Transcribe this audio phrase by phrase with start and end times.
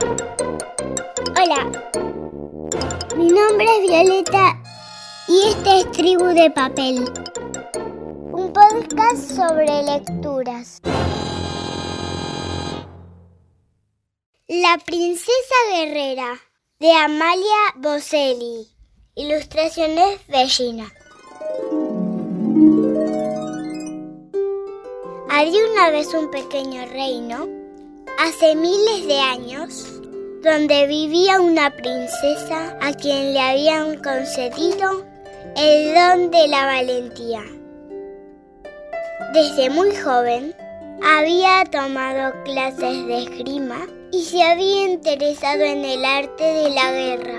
[0.00, 1.70] Hola,
[3.16, 4.58] mi nombre es Violeta
[5.28, 7.04] y este es Tribu de Papel,
[8.32, 10.80] un podcast sobre lecturas.
[14.48, 16.38] La princesa guerrera
[16.78, 18.68] de Amalia Boselli,
[19.16, 20.90] ilustraciones Bellina.
[25.28, 27.59] Había una vez un pequeño reino,
[28.20, 29.86] hace miles de años,
[30.42, 35.06] donde vivía una princesa a quien le habían concedido
[35.56, 37.42] el don de la valentía.
[39.32, 40.54] Desde muy joven
[41.02, 47.38] había tomado clases de esgrima y se había interesado en el arte de la guerra.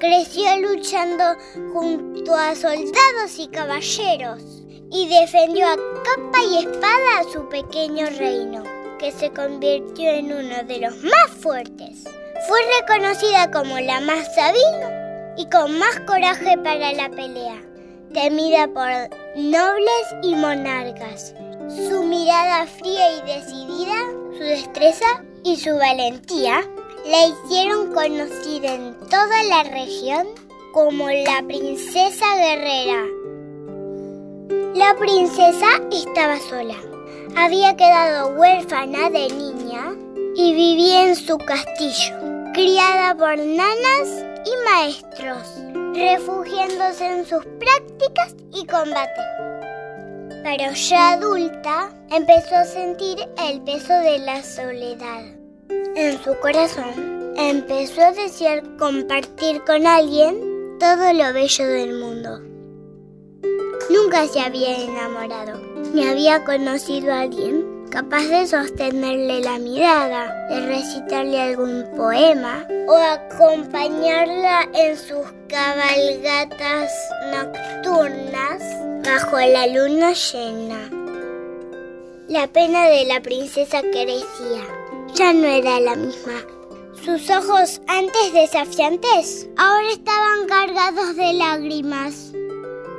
[0.00, 1.24] Creció luchando
[1.72, 4.42] junto a soldados y caballeros
[4.90, 8.64] y defendió a capa y espada a su pequeño reino,
[9.00, 12.04] que se convirtió en uno de los más fuertes.
[12.46, 17.62] Fue reconocida como la más sabina y con más coraje para la pelea,
[18.12, 18.90] temida por
[19.36, 21.34] nobles y monarcas.
[21.88, 23.96] Su mirada fría y decidida,
[24.36, 26.60] su destreza y su valentía
[27.06, 30.26] la hicieron conocida en toda la región
[30.74, 33.06] como la princesa guerrera.
[34.74, 36.89] La princesa estaba sola.
[37.36, 39.92] Había quedado huérfana de niña
[40.34, 42.16] y vivía en su castillo,
[42.54, 45.60] criada por nanas y maestros,
[45.94, 49.20] refugiándose en sus prácticas y combate.
[50.42, 55.24] Pero ya adulta empezó a sentir el peso de la soledad.
[55.96, 62.40] En su corazón empezó a desear compartir con alguien todo lo bello del mundo.
[63.90, 65.60] Nunca se había enamorado,
[65.92, 72.94] ni había conocido a alguien capaz de sostenerle la mirada, de recitarle algún poema o
[72.94, 76.92] acompañarla en sus cabalgatas
[77.32, 78.62] nocturnas
[79.04, 80.88] bajo la luna llena.
[82.28, 84.62] La pena de la princesa crecía,
[85.14, 86.40] ya no era la misma.
[87.04, 92.32] Sus ojos antes desafiantes ahora estaban cargados de lágrimas.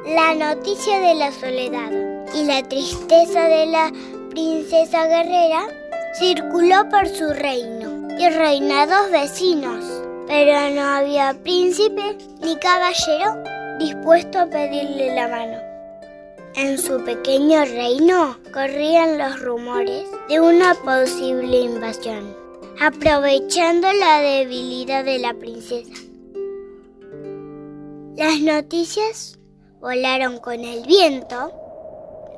[0.05, 3.91] La noticia de la soledad y la tristeza de la
[4.29, 5.67] princesa guerrera
[6.17, 9.83] circuló por su reino y reinados vecinos,
[10.27, 13.43] pero no había príncipe ni caballero
[13.79, 15.57] dispuesto a pedirle la mano.
[16.55, 22.35] En su pequeño reino corrían los rumores de una posible invasión,
[22.79, 25.93] aprovechando la debilidad de la princesa.
[28.17, 29.39] Las noticias
[29.79, 31.51] volaron con el viento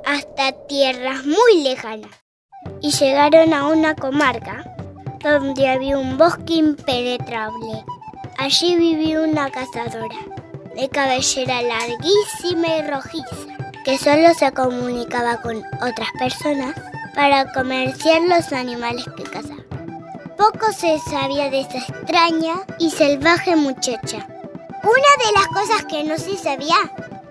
[0.05, 2.11] hasta tierras muy lejanas
[2.81, 4.63] y llegaron a una comarca
[5.23, 7.83] donde había un bosque impenetrable.
[8.37, 10.17] Allí vivía una cazadora
[10.75, 13.53] de cabellera larguísima y rojiza
[13.85, 16.75] que solo se comunicaba con otras personas
[17.13, 19.63] para comerciar los animales que cazaba.
[20.37, 24.27] Poco se sabía de esa extraña y salvaje muchacha.
[24.83, 26.75] Una de las cosas que no se sabía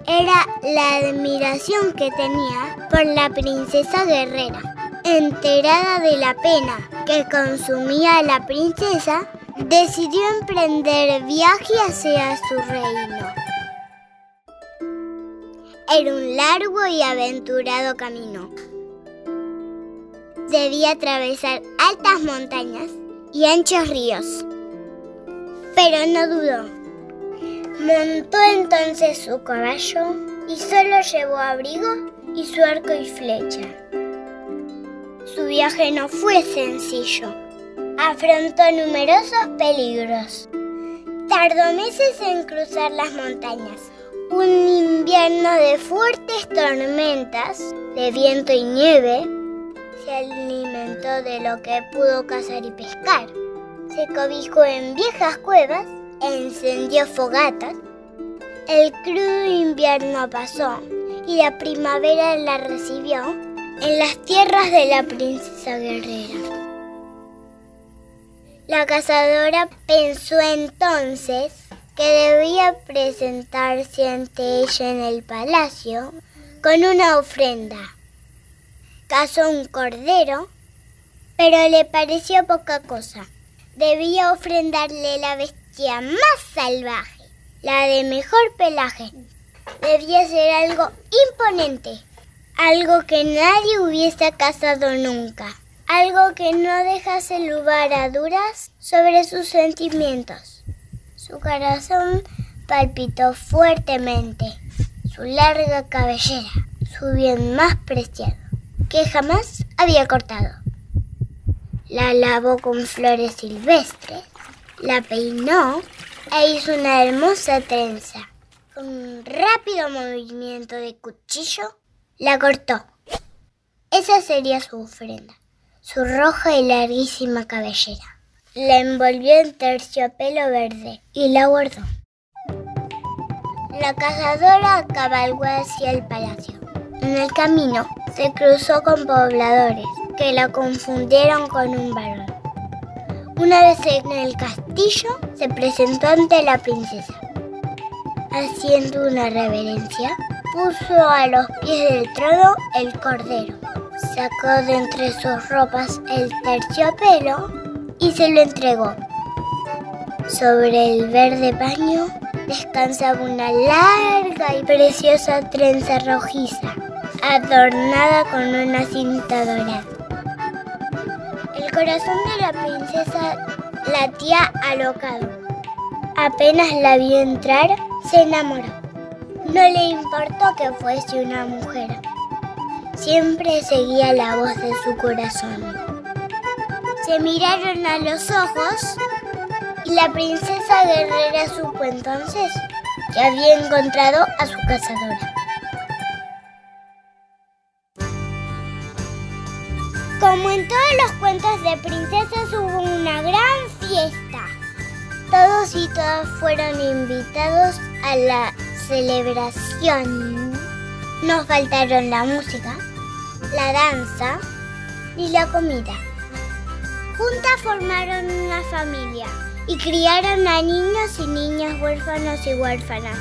[0.06, 4.60] era la admiración que tenía por la princesa guerrera.
[5.04, 13.26] Enterada de la pena que consumía la princesa, decidió emprender viaje hacia su reino.
[15.88, 18.48] Era un largo y aventurado camino.
[20.48, 22.90] Debía atravesar altas montañas
[23.32, 24.44] y anchos ríos.
[25.74, 26.81] Pero no dudó
[27.82, 30.14] Montó entonces su caballo
[30.48, 33.68] y solo llevó abrigo y su arco y flecha.
[35.24, 37.34] Su viaje no fue sencillo.
[37.98, 40.48] Afrontó numerosos peligros.
[41.28, 43.90] Tardó meses en cruzar las montañas.
[44.30, 49.28] Un invierno de fuertes tormentas, de viento y nieve,
[50.04, 53.26] se alimentó de lo que pudo cazar y pescar.
[53.88, 55.84] Se cobijó en viejas cuevas
[56.22, 57.74] encendió fogatas.
[58.68, 60.80] El crudo invierno pasó
[61.26, 63.22] y la primavera la recibió
[63.80, 66.62] en las tierras de la princesa guerrera.
[68.68, 71.52] La cazadora pensó entonces
[71.96, 76.14] que debía presentarse ante ella en el palacio
[76.62, 77.76] con una ofrenda.
[79.08, 80.48] Cazó un cordero,
[81.36, 83.26] pero le pareció poca cosa.
[83.76, 85.36] Debía ofrendarle la
[85.72, 86.18] bestia más
[86.52, 87.22] salvaje,
[87.62, 89.10] la de mejor pelaje.
[89.80, 90.90] Debía ser algo
[91.30, 91.98] imponente,
[92.56, 95.46] algo que nadie hubiese cazado nunca,
[95.86, 100.62] algo que no deja lugar a duras sobre sus sentimientos.
[101.16, 102.22] Su corazón
[102.68, 104.44] palpitó fuertemente,
[105.14, 106.50] su larga cabellera,
[106.98, 108.36] su bien más preciado,
[108.90, 110.50] que jamás había cortado.
[111.88, 114.31] La lavó con flores silvestres,
[114.82, 115.80] la peinó
[116.30, 118.28] e hizo una hermosa trenza.
[118.74, 121.78] Con un rápido movimiento de cuchillo,
[122.18, 122.84] la cortó.
[123.90, 125.34] Esa sería su ofrenda
[125.82, 128.04] su roja y larguísima cabellera.
[128.54, 131.82] La envolvió en terciopelo verde y la guardó.
[133.80, 136.54] La cazadora cabalgó hacia el palacio.
[137.00, 139.84] En el camino se cruzó con pobladores
[140.16, 142.31] que la confundieron con un varón.
[143.36, 147.14] Una vez en el castillo se presentó ante la princesa.
[148.30, 150.16] Haciendo una reverencia,
[150.52, 153.62] puso a los pies del trono el cordero
[154.14, 157.50] Sacó de entre sus ropas el terciopelo
[157.98, 158.94] y se lo entregó.
[160.28, 162.06] Sobre el verde paño
[162.46, 166.74] descansaba una larga y preciosa trenza rojiza,
[167.22, 169.91] adornada con una cinta dorada.
[171.72, 173.46] Corazón de la princesa
[173.90, 175.28] latía alocado.
[176.16, 177.70] Apenas la vio entrar,
[178.10, 178.68] se enamoró.
[179.46, 181.88] No le importó que fuese una mujer
[183.02, 185.74] siempre seguía la voz de su corazón.
[187.04, 188.96] Se miraron a los ojos
[189.84, 192.52] y la princesa guerrera supo entonces
[193.12, 195.31] que había encontrado a su cazadora.
[200.32, 204.46] Como en todos los cuentos de princesas hubo una gran fiesta.
[205.30, 208.54] Todos y todas fueron invitados a la
[208.88, 210.52] celebración.
[211.22, 212.78] No faltaron la música,
[213.54, 214.38] la danza
[215.18, 215.92] y la comida.
[217.18, 219.26] Juntas formaron una familia
[219.66, 223.18] y criaron a niños y niñas huérfanos y huérfanas.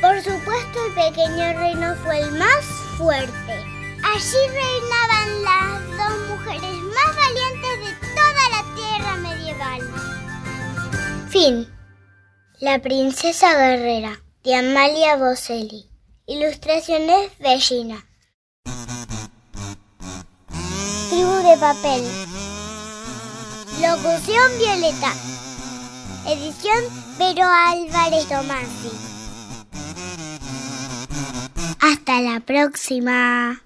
[0.00, 2.64] Por supuesto, el pequeño reino fue el más
[2.98, 3.54] fuerte.
[4.02, 5.59] Allí reinaban las
[11.40, 11.66] Fin.
[12.60, 15.86] La princesa guerrera de Amalia Boselli.
[16.26, 18.04] Ilustraciones Bellina.
[21.48, 22.02] de papel.
[23.80, 25.14] Locución Violeta.
[26.26, 26.84] Edición
[27.16, 28.90] Pero Álvarez Tomasi.
[31.80, 33.62] Hasta la próxima.